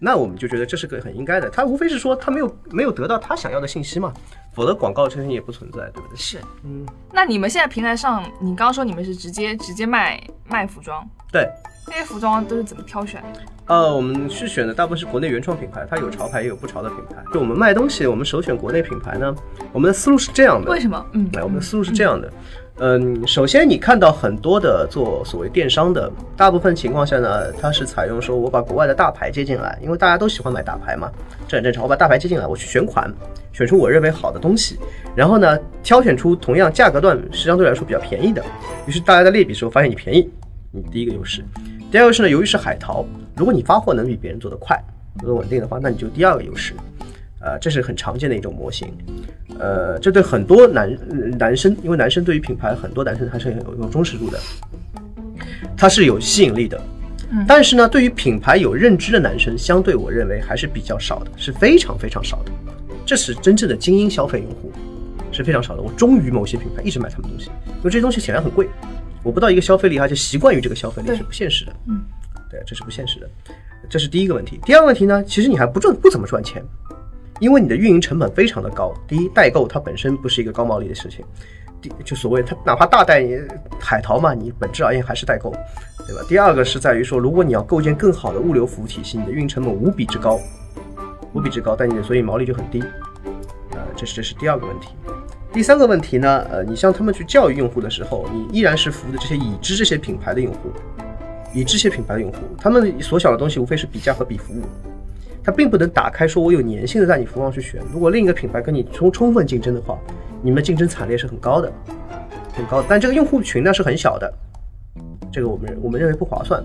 [0.00, 1.48] 那我们就觉得这是个很应该的。
[1.48, 4.12] 他无非是说他没有没有得到他想要的信息嘛，
[4.52, 6.16] 否则广告这些也不存在，对不对？
[6.16, 11.48] 是，嗯，那你们现在平台上，你刚刚说你们是直接直接卖卖服装，对。
[11.90, 13.40] 那些服装都是怎么挑选的？
[13.66, 17.22] 呃，我们是选的大部分是国内原创品牌，它有潮牌也有不潮的品牌。
[17.32, 19.34] 就我们卖东西，我们首选国内品牌呢，
[19.72, 20.70] 我们的思路是这样的。
[20.70, 21.04] 为什么？
[21.12, 22.32] 嗯，哎，我们的思路是这样的，
[22.78, 31.10] 嗯，首先你看到很多的做所谓电商的，大部分情况下呢，它是采用说我把国外的大牌接进来，因为大家都喜欢买大牌嘛，
[31.46, 31.82] 这很正常。
[31.82, 33.12] 我把大牌接进来，我去选款，
[33.52, 34.78] 选出我认为好的东西，
[35.14, 38.42] 然后呢，挑选出同样价格段是相对来说比较便宜的，
[38.86, 40.30] 于是大家在类比的时候发现你便宜，
[40.70, 41.44] 你第一个优势。
[41.90, 44.78] 第二个是呢，由于是海淘，如果你发货能比别人做得快、
[45.20, 46.74] 做得稳定的话，那你就第二个优势。
[47.40, 48.92] 呃，这是很常见的一种模型，
[49.58, 50.98] 呃，这对很多男
[51.38, 54.38] 男生，因为男生对于品牌，很多男生还是有有忠实度的，
[55.76, 56.78] 它是有吸引力的。
[57.46, 62.52] 但是呢，对于品牌有认知的男生，相对我认为还是比较少的，是非常非常少的。
[63.06, 64.72] 这是真正的精英消费用户，
[65.30, 65.80] 是非常少的。
[65.80, 68.68] 我忠于某些品牌，一直买他们东西，因为这些东西显然很贵，
[69.28, 71.72] 我不到一个消费力，而且习惯于这个消费力是不现实的。
[71.86, 72.00] 嗯，
[72.50, 73.28] 对，这是不现实的，
[73.86, 74.58] 这是第一个问题。
[74.64, 76.64] 第二个问题呢，其实你还不赚不怎么赚钱，
[77.38, 78.90] 因为你的运营成本非常的高。
[79.06, 81.22] 第一，代购它本身不是一个高毛利的事情，
[81.82, 83.22] 第就所谓它哪怕大代
[83.78, 85.50] 海淘嘛，你本质而言还是代购，
[86.06, 86.22] 对吧？
[86.26, 90.40] 第二个是在于说，如果你要构建更好的物流服务体系，你的运营成本无比之高，
[91.34, 92.82] 无比之高，但你的所以毛利就很低，
[93.72, 94.88] 呃，这是这是第二个问题。
[95.50, 100.70] 第三个问题呢，呃，你像他们去教育用户的时候，你依然是服务的这些已知这些品牌的用户，
[101.54, 104.62] 已知这些品牌的用户，他们所想的东西无非是比价和比服务，
[105.42, 107.80] 它并不能打开说我有粘性的在你服务上去选。
[107.90, 109.98] 如果另一个品牌跟你充充分竞争的话，
[110.42, 111.72] 你们竞争惨烈是很高的，
[112.54, 112.84] 很高。
[112.86, 114.32] 但这个用户群呢是很小的，
[115.32, 116.62] 这个我们我们认为不划算。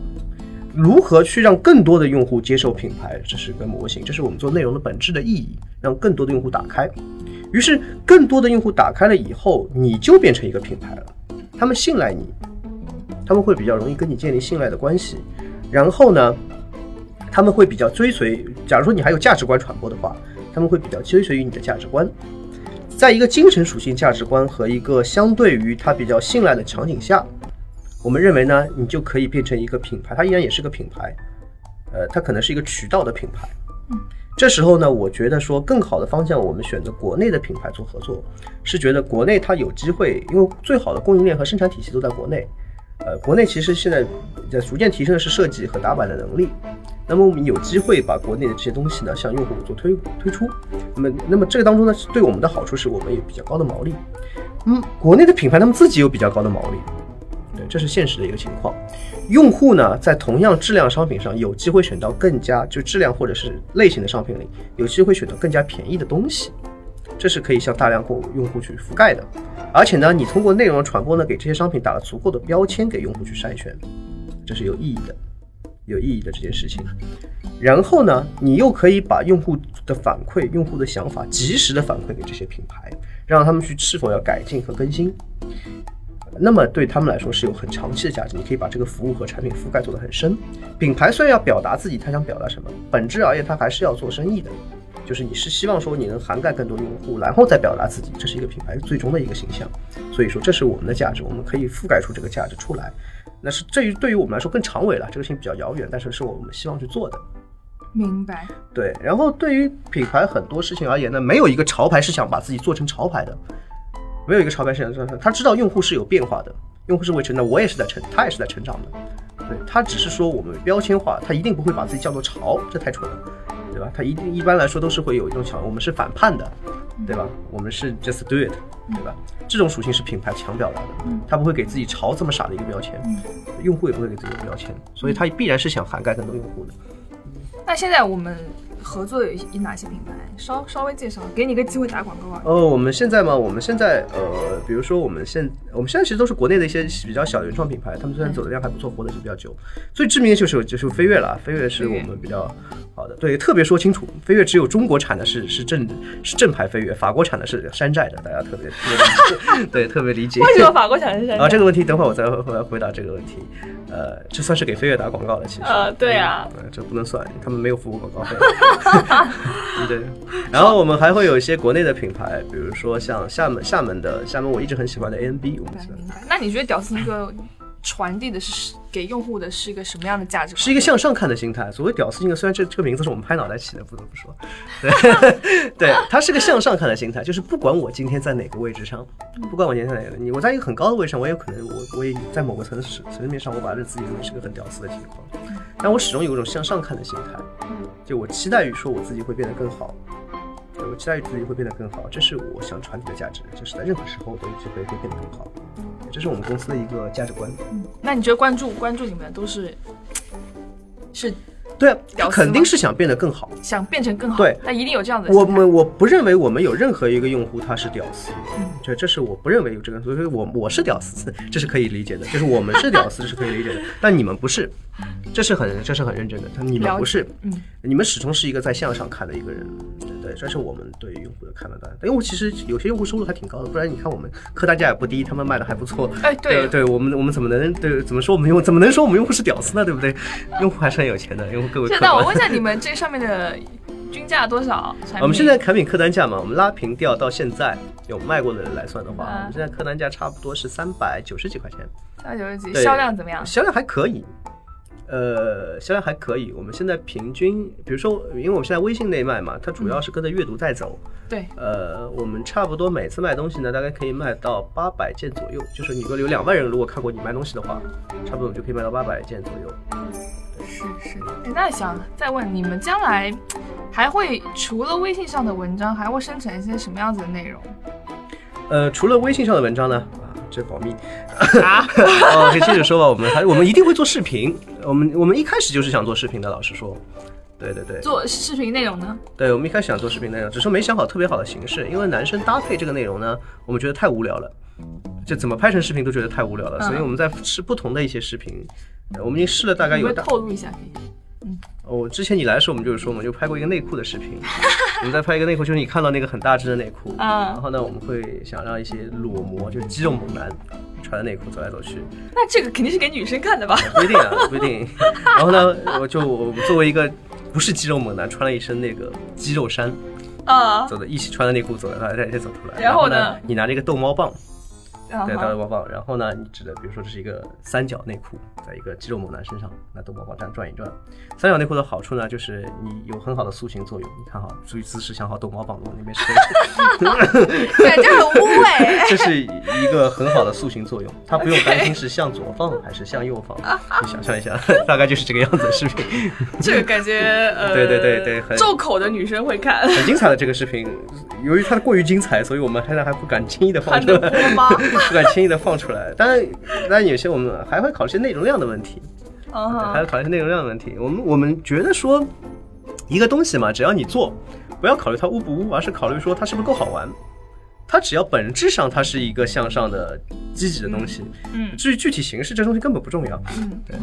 [0.76, 6.90] 如何去让更多的用户接受品牌，这是一个模型，这是我们做内容的本质的意义，让更多的用户打开。
[7.54, 11.06] 于是，更多的用户打开了以后，你就变成一个品牌了，
[11.58, 12.26] 他们信赖你，
[13.28, 15.18] 他们会比较容易跟你建立信赖的关系。
[15.72, 16.36] 然后呢，
[17.32, 18.44] 他们会比较追随。
[18.66, 20.18] 假如说你还有价值观传播的话，
[20.52, 22.10] 他们会比较追随于你的价值观。
[22.98, 27.24] 在一个精神属性价值观和一个相对于他比较信赖的场景下，
[28.04, 31.16] 我们认为呢，你就可以变成一个品牌，它依然也是个品牌，
[31.92, 33.48] 呃，它可能是一个渠道的品牌。
[34.36, 38.24] 这时候呢，我觉得说更好的方向，我们选择国内的品牌做合作，
[38.64, 42.48] 是觉得国内它有机会，因为最好的供应链和生产体系都在国内。
[43.00, 44.04] 呃，国内其实现在
[44.50, 46.50] 在逐渐提升的是设计和打版的能力。
[47.06, 50.48] 那么我们有机会把国内的这些东西呢，向用户做推推出。
[50.96, 53.94] 那么，那么这个当中呢，对我们的好处是我们有比较高的毛利。
[54.66, 56.78] 嗯，国内的品牌他们自己有比较高的毛利，
[57.58, 58.74] 对，这是现实的一个情况。
[59.30, 66.52] 用户呢，在同样质量商品上有机会选到更加就质量或者是类型的商品里，有机会选到更加便宜的东西，
[67.18, 69.26] 这是可以向大量用用户去覆盖的。
[69.74, 73.76] 而且呢，你通过内容的传播呢，给这些商品打了足够的标签，给用户去筛选，
[74.46, 75.16] 这是有意义的，
[75.86, 76.84] 有意义的这件事情。
[77.60, 82.92] 然后呢，你又可以把用户的反馈、用户的想法及时的反馈给这些品牌，
[83.26, 85.14] 让他们去是否要改进和更新。
[86.40, 90.38] 那么对他们来说是有很长期的价值，你可以把这个服务和产品覆盖做得很深。
[90.78, 94.50] 品牌虽然要表达自己，他想表达什么，本质而言，他还是要做生意的。
[95.06, 99.70] 就是你是希望说你能涵盖更多用户，然后再表达自己，这是一个品牌最终的一个形象。
[100.14, 102.92] 所以说，这是我们的价值，我们可以覆盖出这个价值出来。
[103.42, 107.20] 那是这于对于我们来说更长尾了，这个事情比较遥远，但是是我们希望去做的。
[107.92, 108.48] 明白。
[108.74, 113.38] 对，然后对于品牌很多事情而言呢，没有一个潮牌是想把自己做成潮牌的。
[114.28, 116.54] 没有一个潮牌市场，他知道用户是有变化的，
[116.88, 119.46] 用户是会成长，我也是在成，他也是在成长的。
[119.50, 123.18] 对他只是说我们标签化，他一定不会把自己叫做潮，这太蠢了，
[123.72, 123.92] 对吧？
[123.94, 126.50] 他一定一般来说都是会有一种想，我们是反叛的，
[127.06, 127.28] 对吧？
[127.52, 128.54] 我们是 just do it，
[128.94, 129.14] 对吧？
[129.46, 130.88] 这种属性是品牌强表达的，
[131.28, 133.02] 他不会给自己潮这么傻的一个标签，
[133.62, 136.74] 用户也不会给自己有标签，所以他必然是想涵盖更多用户的。
[137.66, 138.38] 那现在我们
[138.84, 140.14] 合作有一哪些品牌？
[140.38, 142.42] 稍稍微介绍，给你个机会打广告啊。
[142.46, 149.56] 呃，我们现在嘛，我们现在呃，比如说我们现我们现在其实都是国内的一些比较小的原创品牌，他们虽然走的量还不错，活的是比较久。
[149.94, 152.54] 最知名的就是就是飞跃了，飞跃是我们比较
[152.96, 153.16] 好的。
[153.16, 155.88] 对，特别说清楚，飞跃只有中国产的是是正
[156.24, 160.42] 是正牌飞跃，法国产的是山寨的，大家特别特别 对特别理解。
[160.42, 161.46] 为什么法国产的是山寨？
[161.46, 163.38] 啊，这个问题等会儿我再回来回答这个问题。
[163.90, 165.62] 呃，这算是给飞跃打广告了，其实。
[165.64, 166.48] 呃，对啊。
[166.58, 168.36] 呃，这不能算，他们没有付过广告费。
[169.88, 170.02] 对。
[170.52, 175.60] 然后我们还会有一些国内的品牌，比如说像厦门厦门的厦门，我一直很喜欢的 A N B。
[175.60, 175.76] 我们
[176.28, 177.32] 那你觉得屌丝那个？
[177.84, 180.56] 传递的是给用户的是一个什么样的价值？
[180.56, 181.70] 是一个向上看的心态。
[181.72, 184.36] 所谓屌丝性格，虽然这这个名字是我们拍脑袋起的，不得不说，
[184.82, 189.06] 对， 对，它是个向上看的心态，就是不管我今天在哪个位置上，
[189.52, 195.20] 不管我今天在哪个，你我在一个很高的位置上，我也有可能我我也在某个层层层面上，我把这自己认为是个很屌丝的情况，
[195.78, 197.68] 但我始终有一种向上看的心态，
[198.06, 199.94] 就我期待于说我自己会变得更好。
[200.90, 205.52] 我期待自己会变得更好，这是我想传递的价值，就是在任何时候都有机会会变得更好，
[206.12, 207.52] 这是我们公司的一个价值观。
[207.72, 209.76] 嗯，那你觉得关注关注你们都是
[211.12, 211.34] 是？
[211.80, 214.38] 对啊，肯定是想变得更好，想变成更好。
[214.38, 215.34] 对，那一定有这样的。
[215.34, 218.32] 我们我不认为我们有任何一个用户他是屌丝，
[218.84, 224.72] 这这是我不认为有这个，所以我我是屌丝，这是可以理解的，就是我们是屌丝是可以理解的，但你们不是，
[225.34, 227.52] 这是很这是很认真的，他你们不是，嗯，
[227.82, 229.68] 你们始终是一个在向上看的一个人，
[230.22, 231.78] 对，这是我们对用户的看法。
[232.04, 236.12] 因为其实有些用户收入还挺高的，不然你看我们客单价也不低，他们卖的还不错。
[236.22, 239.84] 哎，对，对我们我们怎么能对怎么说我们用怎么能说我们用户是屌丝呢？
[239.84, 240.16] 对不对？
[240.62, 241.90] 用户还是很有钱的，用户各位。
[242.00, 243.58] 那我问一下，你们这上面的
[244.12, 244.96] 均价多少？
[245.20, 247.76] 我们现在产品客单价嘛，我们拉平掉到现在
[248.08, 251.80] 有卖过的人来算的话，我们现在客单价差不多是三百九十几块钱。
[252.22, 253.46] 三百九十几，销量怎么样？
[253.46, 254.24] 销量还可以。
[255.08, 256.52] 呃，销量还可以。
[256.54, 260.98] 我们现在平均，比如说，因为我们现在微信内卖嘛，它主要是跟着阅读在走。
[261.30, 261.46] 对。
[261.56, 265.62] 呃，我们差不多每次卖东西呢，大概可以卖到八百件左右。
[265.76, 267.82] 就是你说有两万人如果看过你卖东西的话，
[268.26, 269.76] 差不多就可以卖到八百件左右。
[270.66, 271.18] 是是。
[271.54, 273.32] 那想再问，你们将来
[273.92, 277.62] 还会除了微信上的文章，还会生成一些什么样子的内容？
[278.70, 280.08] 呃，除了微信上的文章呢？
[280.54, 280.94] 这保密
[281.64, 281.88] 啊！
[281.98, 283.08] 哦，可以接着说吧。
[283.10, 284.56] 我们还我们一定会做视频。
[284.84, 286.50] 我们我们一开始就是想做视频的。
[286.50, 286.96] 老实说，
[287.58, 288.00] 对对对。
[288.02, 289.18] 做视频内容呢？
[289.36, 291.88] 对，我们一开始想做视频内容，只是没想好特别好的形式。
[291.90, 293.36] 因为男生搭配这个内容呢，
[293.66, 294.52] 我们觉得太无聊了，
[295.26, 296.80] 就怎么拍成视频都觉得太无聊了。
[296.82, 298.64] 所以我们在试不同的一些视频，
[299.20, 300.14] 我们已经试了大概有。
[300.14, 300.92] 透露一下可以。
[301.46, 301.60] 嗯。
[301.86, 304.40] 哦，之前你来的时候，我们就是说，我们就拍过一个内裤的视频。
[305.02, 307.14] 我们在拍一个内裤，就是你看到那个很大只的内裤。
[307.18, 307.52] 啊。
[307.54, 310.50] 然后呢，我们会想让一些裸模，就是肌肉猛男，
[311.02, 311.98] 穿的内裤走来走去。
[312.34, 313.76] 那这个肯定是给女生看的吧？
[313.96, 314.88] 不一定啊，不一定。
[315.36, 317.12] 然后呢，我就我作为一个
[317.52, 319.94] 不是肌肉猛男，穿了一身那个肌肉衫。
[320.46, 320.88] 啊。
[320.88, 322.82] 走的一起穿的内裤走的，他再再走出来。
[322.82, 323.36] 然后呢？
[323.46, 324.32] 你拿着一个逗猫棒。
[325.26, 325.88] 对，逗猫棒。
[325.90, 330.90] 然后呢，你指的，比如说这是一个三角内裤，在一个肌肉猛男身上，拿逗猫棒这样转一转。
[331.38, 334.10] 三角内裤的好处呢，就是你有很好的塑形作用。
[334.10, 336.26] 你看哈，注意姿势，想好逗猫棒往那边伸。
[337.78, 338.64] 对，这很污秽。
[339.10, 343.58] 这是一个很好的塑形作用，它不用担心是向左放还是向右放。
[344.02, 346.32] 你想象一下，大概就是这个样子的视频。
[346.62, 347.20] 这个感觉，
[347.56, 349.88] 呃， 对对对对，很重口的女生会看。
[349.88, 350.88] 很精彩的这个视频，
[351.44, 354.30] 由于它过于精彩，所以我们现在还不敢轻易的放出来。
[355.08, 356.46] 不敢轻易的放出来，当然，
[356.82, 359.02] 当然有些我们还会考虑些内容量的问题，
[359.52, 360.96] 还要考虑些内容量的问题。
[361.00, 362.26] 我们我们觉得说，
[363.08, 364.34] 一个东西嘛，只要你做，
[364.82, 367.08] 不要考虑它污不污，而是考虑说它是不是够好玩。
[367.88, 370.20] 它只要本质上它是一个向上的、
[370.54, 373.98] 积极的东西，嗯，至于具体形式，这东西根本不重要，嗯，对，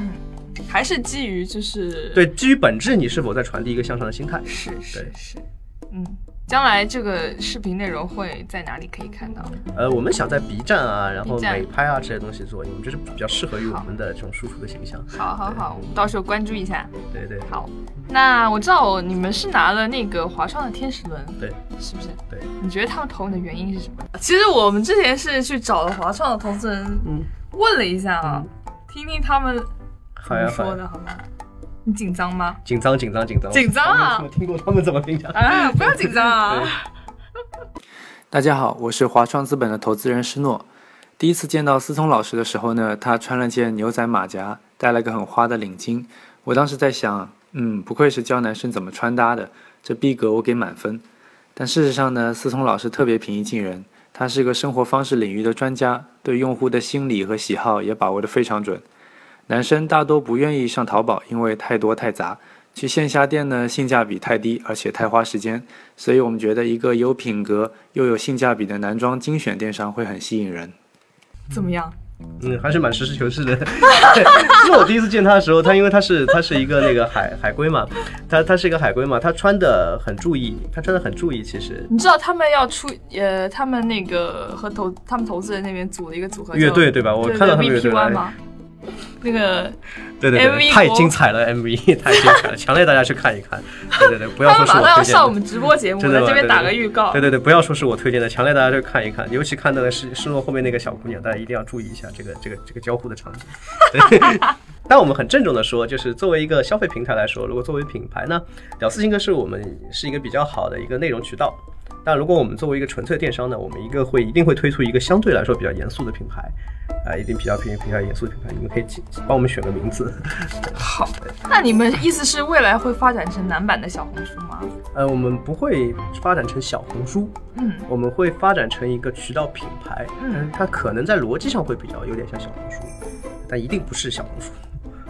[0.68, 4.40] 还是基于就是对基于本质，你是否在传递一个向上的心态？
[4.44, 5.38] 是是是，
[5.92, 6.04] 嗯。
[6.50, 9.40] 将来这个视频内容会在哪里可以看到？
[9.76, 15.00] 呃，我们想在 B 站啊，然后美拍啊这些东西做，因为这是比较适合于我们的这种输出的形象。
[15.16, 16.84] 好好好，我们到时候关注一下。
[17.12, 17.38] 对对。
[17.48, 17.70] 好，
[18.08, 22.08] 那我知道你们是拿了那个华创的天使轮，对，是不是？
[22.28, 22.40] 对。
[22.60, 24.04] 你觉得他们投你的原因是什么？
[24.18, 28.44] 其实我们之前是去找了华创的投资人，嗯，问了一下啊，
[28.88, 29.56] 听听他们
[30.26, 31.12] 怎么说的，好吗？
[31.84, 32.56] 你紧张吗？
[32.64, 34.20] 紧张，紧张，紧张，紧张啊！
[34.22, 35.72] 我听过他们怎么评价啊？
[35.72, 36.62] 不要紧张啊！
[38.28, 40.66] 大家好，我是华创资本的投资人施诺。
[41.16, 46.04] 第一次见到思聪老师的时候呢，他穿了件牛仔马甲，戴了个很花的领巾。
[46.44, 49.50] 我当时在想，嗯，不愧是教男生怎么穿搭的，
[49.82, 51.00] 这逼格我给满分。
[51.54, 58.82] 但事实上呢，思聪老师特别平易近人，他是个生活方式领域的专家，对用户的心理和喜好也把握得非常准。
[59.50, 62.38] 男生大多不愿意上淘宝，因为太多太杂。
[62.72, 65.60] 去线下店呢，性价比太低，而且太花时间，
[65.96, 70.72] 所以我们觉得一个有品格又有性价比的男装精选电商会很吸引人。
[71.52, 71.92] 怎么样？
[72.42, 73.52] 嗯，还是蛮实事求是的。
[74.68, 77.84] 因为我第一次见他的时候，他因为他是他是一个那个海海归嘛，
[78.28, 81.42] 他他是一个海归嘛，他穿的很注意，他穿的很注意。
[81.42, 82.86] 其实你知道他们要出
[83.18, 87.12] 呃，他们那个和投他们投资人那边组了一个组合乐队对吧？
[87.12, 88.32] 我看到他们乐队吗？
[89.22, 89.70] 那个
[90.20, 93.62] 对对对， 太精彩了， MV 太精彩了，强烈大家去看一看。
[93.98, 94.82] 对对对，不要说是我推荐。
[94.82, 97.12] 马上要上我们直播节目，在这边打个预告。
[97.12, 103.40] 对对对，不要说是我推荐的，强烈大家去看一看，尤其看到的是失落后面那个小姑娘，大家一定要注意一下这个这个这个交互的场景。
[104.88, 108.40] 但我们很郑重的说，就是作为一个消费平台来说，如果作为品牌呢，
[108.78, 109.62] 屌丝星哥是我们
[109.92, 111.54] 是一个比较好的一个内容渠道。
[112.04, 116.40] 但如果我们作为一个纯粹电商呢，我们一个会一定会推出一个相对来说比较严肃的品牌，
[117.04, 118.84] 啊，一定比较偏比较严肃的品牌，你们可以
[119.28, 120.12] 帮我们选个名字。
[120.74, 121.08] 好，
[121.48, 124.60] 那你们意思是未来会发展成男版的小红书吗？
[124.94, 132.82] 呃，我们不会发展成小红书，嗯，我们会发展成一个渠道品牌，嗯，它可能在逻辑上会比较有点像小红书，
[133.48, 134.50] 但一定不是小红书。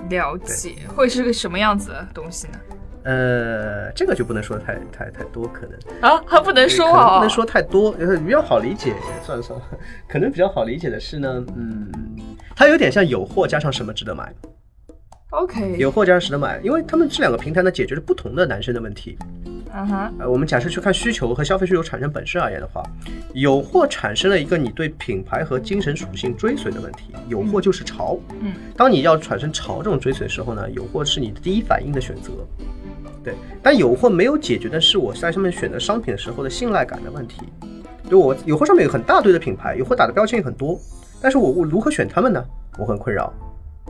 [0.09, 2.59] 了解，会是个什么样子的东西呢？
[3.02, 8.94] 呃，这个就不能说太太太多，可能啊，还不能说啊，不能说太多，比较好理解。
[9.24, 9.66] 算了算了，
[10.06, 11.90] 可能比较好理解的是呢，嗯，
[12.54, 14.32] 它有点像有货加上什么值得买。
[15.30, 19.16] OK，有货加上值得买，因为他们这两个平台呢，解决了不同的男生的问题。
[19.72, 22.82] 嗯哼，呃，我们假设去看需求和消费需求产生本身而言的话，
[23.32, 28.18] 有货产生了一个你对品牌和精神属性追随的问题，有货就是潮。
[28.40, 32.32] 嗯，当你要产生潮这种追随的时候呢，有货是你的第一反应的选择。
[33.22, 37.42] 对，但有货没有解决的是我在上面选择商品的时候的信赖感的问题。
[38.09, 40.76] 就我有货上面有很大堆的品牌，有货打的标签也很多，
[41.20, 42.44] 但是我我如何选他们呢？
[42.78, 43.33] 我很困扰，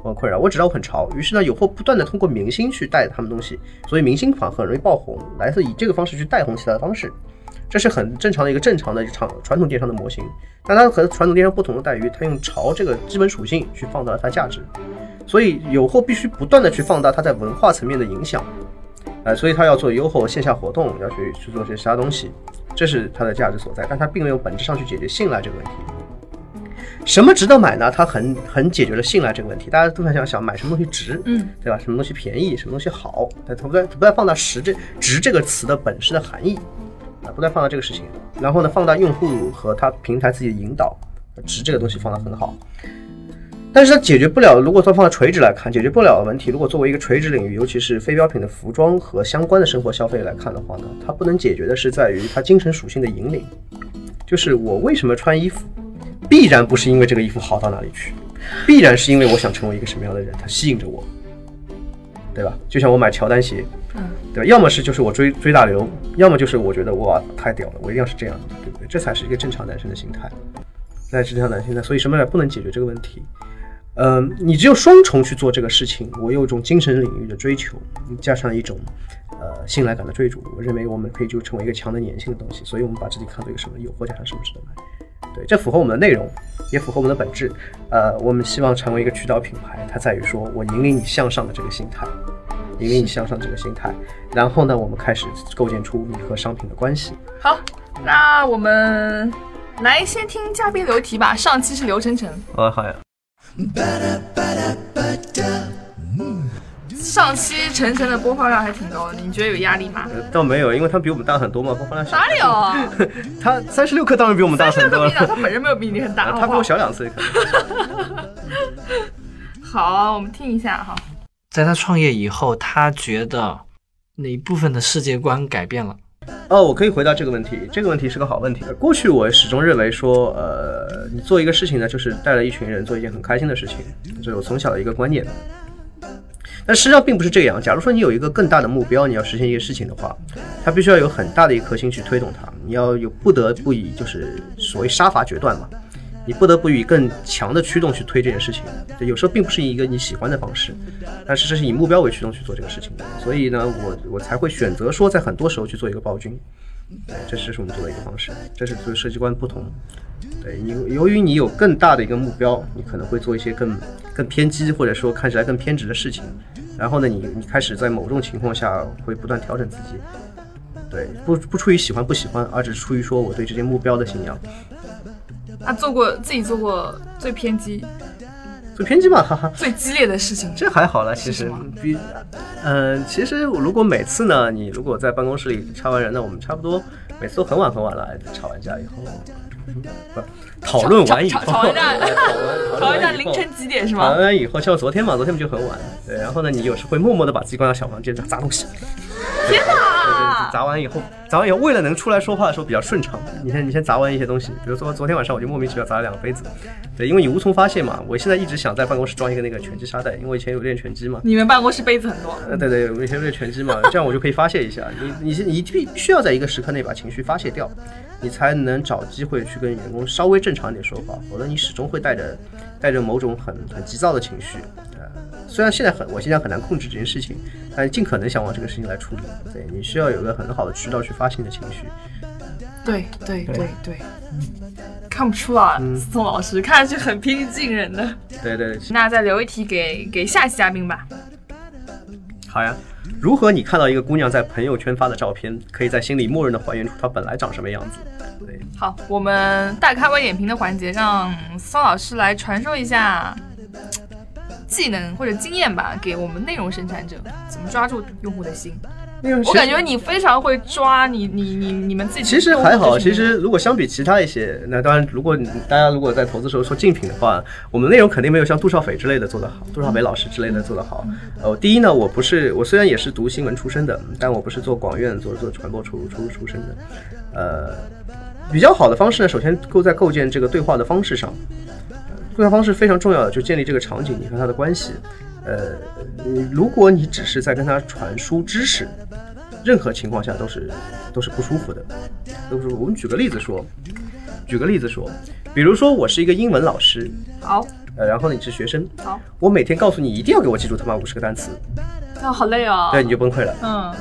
[0.03, 0.38] 我很困扰。
[0.38, 7.11] 我知道我很潮，于是呢，有货不断的通过明星去带他们东西，所以明星款很容易爆红，来自以这个方式去带红其他的方式，
[7.69, 10.23] 这是很正常的一个正常的场传统电商的模型。
[10.64, 14.61] 但它和传统电商不同的在于，它用潮这个基本属性去放大了它价值，
[15.27, 18.45] 所以有货必须不断的去放大它在文化层面的影响。
[19.25, 22.31] 呃，所以他要做优厚线下活动，要去去做些其他东西，
[22.75, 23.87] 这是它的价值所在。
[23.89, 25.73] 但它并没有本质上去解决信赖这个问题。
[27.05, 27.91] 什么值得买呢？
[27.91, 29.71] 它很很解决了信赖这个问题。
[29.71, 31.79] 大家都在想想买什么东西值，嗯，对吧？
[31.79, 33.29] 什么东西便宜，什么东西好？
[33.47, 36.59] 它不断不断放大实这值这个词的本身的含义，
[37.25, 38.05] 啊，不断放大这个事情。
[38.41, 40.97] 然后呢，放大用户和它平台自己的引导，
[41.47, 42.55] 值这个东西放得很好。
[43.73, 46.51] 但是它解决不了，如果说放在垂直来看，解决不了的问题。
[46.51, 53.45] 如果作为一个垂直领域，尤其是非标品的服装和相关的生活消费来看的话呢，它不能解决的是在于它精神属性的引领。
[54.27, 55.65] 就是我为什么穿衣服，
[56.29, 58.13] 必然不是因为这个衣服好到哪里去，
[58.67, 61.05] 必然是因为我想成为一个什么样的人，它吸引着我，
[62.35, 62.57] 对吧？
[62.69, 63.65] 就像我买乔丹鞋，
[64.35, 64.45] 对吧？
[64.45, 68.87] 要么是就是我追追大流，要么就是我觉得哇太屌了，我一定要是这样，对不对？
[68.89, 70.29] 这才是一个正常男生的心态，
[71.13, 71.83] 那是正常男性的。
[71.83, 73.23] 所以什么来不能解决这个问题？
[74.03, 77.77] 嗯，你只有双重去做这个事情，我有一种精神领域的追求，
[78.19, 78.79] 加上一种
[79.29, 82.65] 呃信赖感的追逐，我认为我们可以就成为一个强的粘性的东西。
[82.65, 86.27] 所以我们把自己看作一个什么有货加上什么值得买，对，这符合我们的内容，
[86.73, 87.53] 也符合我们的本质。
[87.91, 92.07] 呃，我们希望成为一个渠道品牌，它在于说我引领你向上的这个心态，
[92.79, 93.93] 引领你向上这个心态。
[94.33, 97.13] 然后呢，我们开始构建出你和商品的关系。
[97.39, 97.61] 好，
[98.03, 99.31] 那我们
[99.83, 101.37] 来先听嘉宾留题吧。
[101.37, 102.97] 上期是刘晨晨，哦，好呀。
[106.94, 110.07] 上期晨晨的播放量还挺高的，你觉得有压力吗？
[110.31, 113.09] 倒没有，因为他比我们大很多嘛，播放量哪里有？
[113.42, 115.11] 他三十六克当然比我们大很多了。
[115.11, 117.11] 他本人没有比你很大， 他比我小两岁。
[119.64, 120.94] 好，我们听一下哈。
[121.51, 123.59] 在他创业以后，他觉得
[124.16, 125.96] 哪一部分的世界观改变了？
[126.51, 127.61] 哦，我可以回答这个问题。
[127.71, 128.65] 这个问题是个好问题。
[128.77, 133.77] 过去我始终认为说，呃，你做一个事情呢，就是带了一群人做一件很开心的事情，
[134.20, 135.24] 这是我从小的一个观念。
[136.66, 137.62] 但实际上并不是这样。
[137.62, 140.16] 假如说你有一个更大的目标，你要实现一个事情的话，
[140.64, 142.53] 它必须要有很大的一颗心去推动它。
[142.66, 145.68] 你要有不得不以就是所谓杀伐决断嘛，
[146.27, 148.62] 你不得不以更强的驱动去推这件事情。
[149.01, 150.75] 有时候并不是一个你喜欢的方式，
[151.27, 153.05] 但是这是以目标为驱动去做这个事情的。
[153.23, 156.39] 所以呢，我我才会选择说，在很多时候去做一个暴君，
[157.07, 159.64] 对，这是我们做的一个方式，这是做设计观不同。
[160.43, 163.77] 对你，由于你有更大的一个目标，你可能会做一些更
[164.14, 166.23] 更偏激或者说看起来更偏执的事情。
[166.79, 169.97] 然后呢，你你开始在某种情况下会不断调整自己。
[170.91, 174.39] 对，不不出于喜欢不喜欢，而只是出于说我对这些目标的信仰。
[175.61, 177.85] 那做过自己做过最偏激、
[178.75, 179.53] 最偏激吧，哈哈。
[179.55, 181.97] 最激烈的事情，这还好了，其实比，
[182.65, 186.83] 嗯、其实我如果每次呢，你如果在办公室里插完人呢，我们差不多
[187.21, 189.03] 每次都很晚很晚了，吵完架以后，
[190.15, 190.21] 不
[190.71, 194.21] 讨论完以后，吵吵完架对讨论吵完架凌晨几点是吗吵吗？
[194.21, 198.67] 完以后，像昨天嘛，昨天不就很晚，对，然后呢，你有时会默默的把自己关到小房间砸东西。
[199.49, 200.51] 天哪！
[200.53, 206.43] 砸完以后，砸完以后，为了能出来说话的时候比较顺畅，你先你先砸完一些东西，比如说昨天晚上我就莫名其妙砸了两个杯子，
[206.97, 208.03] 对，因为你无从发泄嘛。
[208.07, 211.21] 我现在一直想在办公室装一个那个拳击沙袋，因为我以前有练拳击嘛。
[211.23, 214.85] 你们办公室杯子很多，呃，对对，我以前练拳击嘛， 这样我就可以发泄一下。
[215.01, 217.71] 你你你必必须要在一个时刻内把情绪发泄掉，
[218.21, 222.36] 你才能找机会去跟员工稍微正常一点说话，否则你始终会带着
[222.80, 224.59] 带着某种很很急躁的情绪。
[224.98, 225.11] 呃，
[225.48, 227.36] 虽然现在很我现在很难控制这件事情，
[227.74, 229.22] 但是尽可能想往这个事情来处理。
[229.53, 231.86] 对你需要有一个很好的渠道去发泄你的情绪。
[232.84, 233.98] 对对对对，
[235.11, 238.14] 看不出啊，嗯宋老师看上去很平易近人的。
[238.42, 241.07] 对对对，那再留一题给给下期嘉宾吧。
[242.48, 242.74] 好呀。
[243.20, 247.98] 如何你看到一个姑娘在朋友圈发的照片，可以在心里默认的还原出她本来长什么样子？
[248.44, 253.36] 对，好，我们大咖微点评的环节，让桑老师来传授一下
[254.66, 257.16] 技能或者经验吧，给我们内容生产者
[257.48, 258.74] 怎么抓住用户的心。
[259.45, 262.25] 我感觉你非常会抓你你你你们自己。
[262.25, 265.37] 其实还好，其实如果相比其他一些，那当然，如果
[265.68, 271.07] 大家如果在投资时候说竞品的话，我们内容肯定没有像杜少斐之类的做得好，杜少斐老师之类的做得好。
[271.43, 276.66] 呃，第一呢，我不是，我虽然也是读新闻出身的，但我不是做广院做做传播出出出身的。
[277.35, 277.77] 呃，
[278.51, 281.33] 比较好的方式呢，首先构在构建这个对话的方式上，
[281.91, 281.97] 呃
[282.37, 284.93] 对话方式非常重要的，就建立这个场景你和他的关系。
[285.45, 285.76] 呃，
[286.51, 288.88] 如果你只是在跟他传输知识，
[289.64, 290.70] 任何情况下都是
[291.12, 291.84] 都是不舒服的。
[292.51, 293.64] 都是我们举个例子说，
[294.47, 295.09] 举个例子说，
[295.55, 297.11] 比如说我是一个英文老师，
[297.41, 297.66] 好，
[297.97, 301.51] 呃，然后你是学生，好，我每天告诉你一定要给我记住他妈五十个单词，
[302.20, 302.91] 那好累哦。
[302.93, 303.55] 对，你就崩溃了。
[303.62, 303.95] 嗯，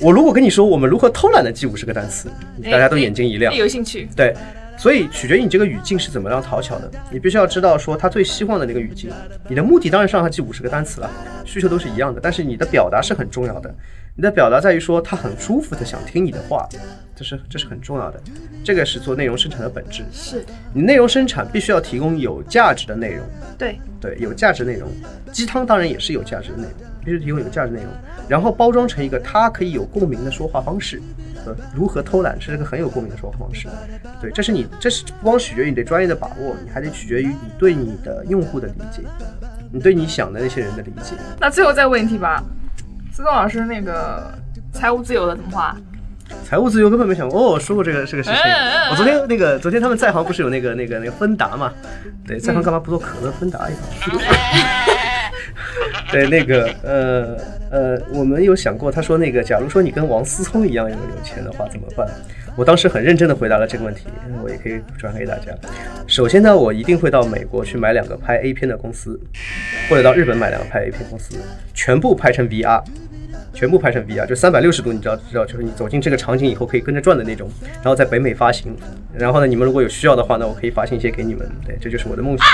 [0.00, 2.30] 我如果跟你说我们如何偷懒的记五十个单词，
[2.62, 3.56] 哎大家都眼睛一亮哎。
[3.56, 4.08] 有兴趣。
[4.14, 4.34] 对，
[4.78, 9.10] 所以取决于你这个语境是怎么样讨巧的，你必须要知道说他最希望的那个语境。
[9.48, 11.10] 你的目的当然是让他记五十个单词了，
[11.44, 13.74] 需求都是一样的，但是你的表达是很重要的。
[14.14, 16.68] 你的表达在于说他很舒服的想听你的话，
[17.14, 18.20] 这是这是很重要的，
[18.64, 20.04] 这个是做内容生产的本质。
[20.12, 23.24] 是，你内容生产必须要提供有价值的内容，
[23.56, 24.90] 对，对，有价值内容。
[25.30, 27.90] 鸡汤当然也是有价值的内容，必须提供有价值内容，
[28.28, 31.00] 然后包装成一个他可以有共鸣的说话方式。
[31.46, 33.68] 呃，如何偷懒是一个很有共鸣的说话方式。
[34.20, 39.02] 对，这是你，这是不光取决于你对专业的把握，你还得取决于你对你的用户的理解，
[39.72, 41.14] 你对你想的那些人的理解。
[41.40, 42.42] 那最后再问一题吧，
[43.10, 44.30] 思东老师那个
[44.72, 45.74] 财务自由的怎么画？
[46.44, 48.38] 财务自由根本没想过哦，我说过这个这个事情。
[48.90, 51.72] 我昨天那个昨天他们在行不是有那个那个那个芬达嘛？
[52.26, 53.80] 对，在行干嘛不做可乐芬达一个？
[56.10, 57.36] 对，那个呃
[57.70, 62.08] 呃，我们有想过，他说那个，假如说你跟王思聪一样有有钱的话怎么办？
[62.56, 64.06] 我当时很认真的回答了这个问题，
[64.42, 65.52] 我也可以转给大家。
[66.06, 69.20] 首先呢，我一定会到美国去买两个拍 A 片的公司，
[69.88, 71.36] 或者到日本买两个拍 A 片公司，
[71.72, 72.82] 全部拍成 VR。
[73.54, 77.50] 全部拍成 VR，就三百六十度，你知道知道，就是你走进这个场景以后可以跟着转的那种，
[77.82, 78.76] 然后在北美发行。
[79.12, 81.50] 然后呢，你们如果有需要的话呢，我可以发行一些给你们。
[81.66, 82.46] 对，这就是我的梦想。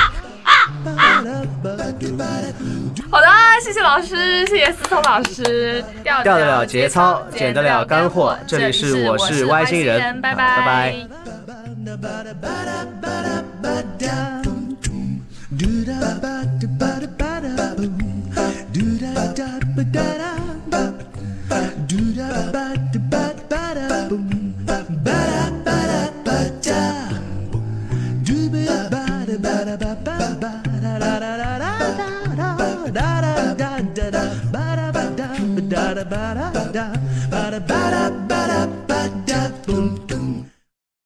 [3.11, 3.27] 好的，
[3.63, 5.85] 谢谢老师，谢谢思聪老师。
[6.03, 10.97] 掉掉得了节操捡得了干货这里是我是外星人拜拜拜拜。
[36.11, 36.87] ba da ba da
[37.31, 40.04] ba da ba da ba da ba da boom.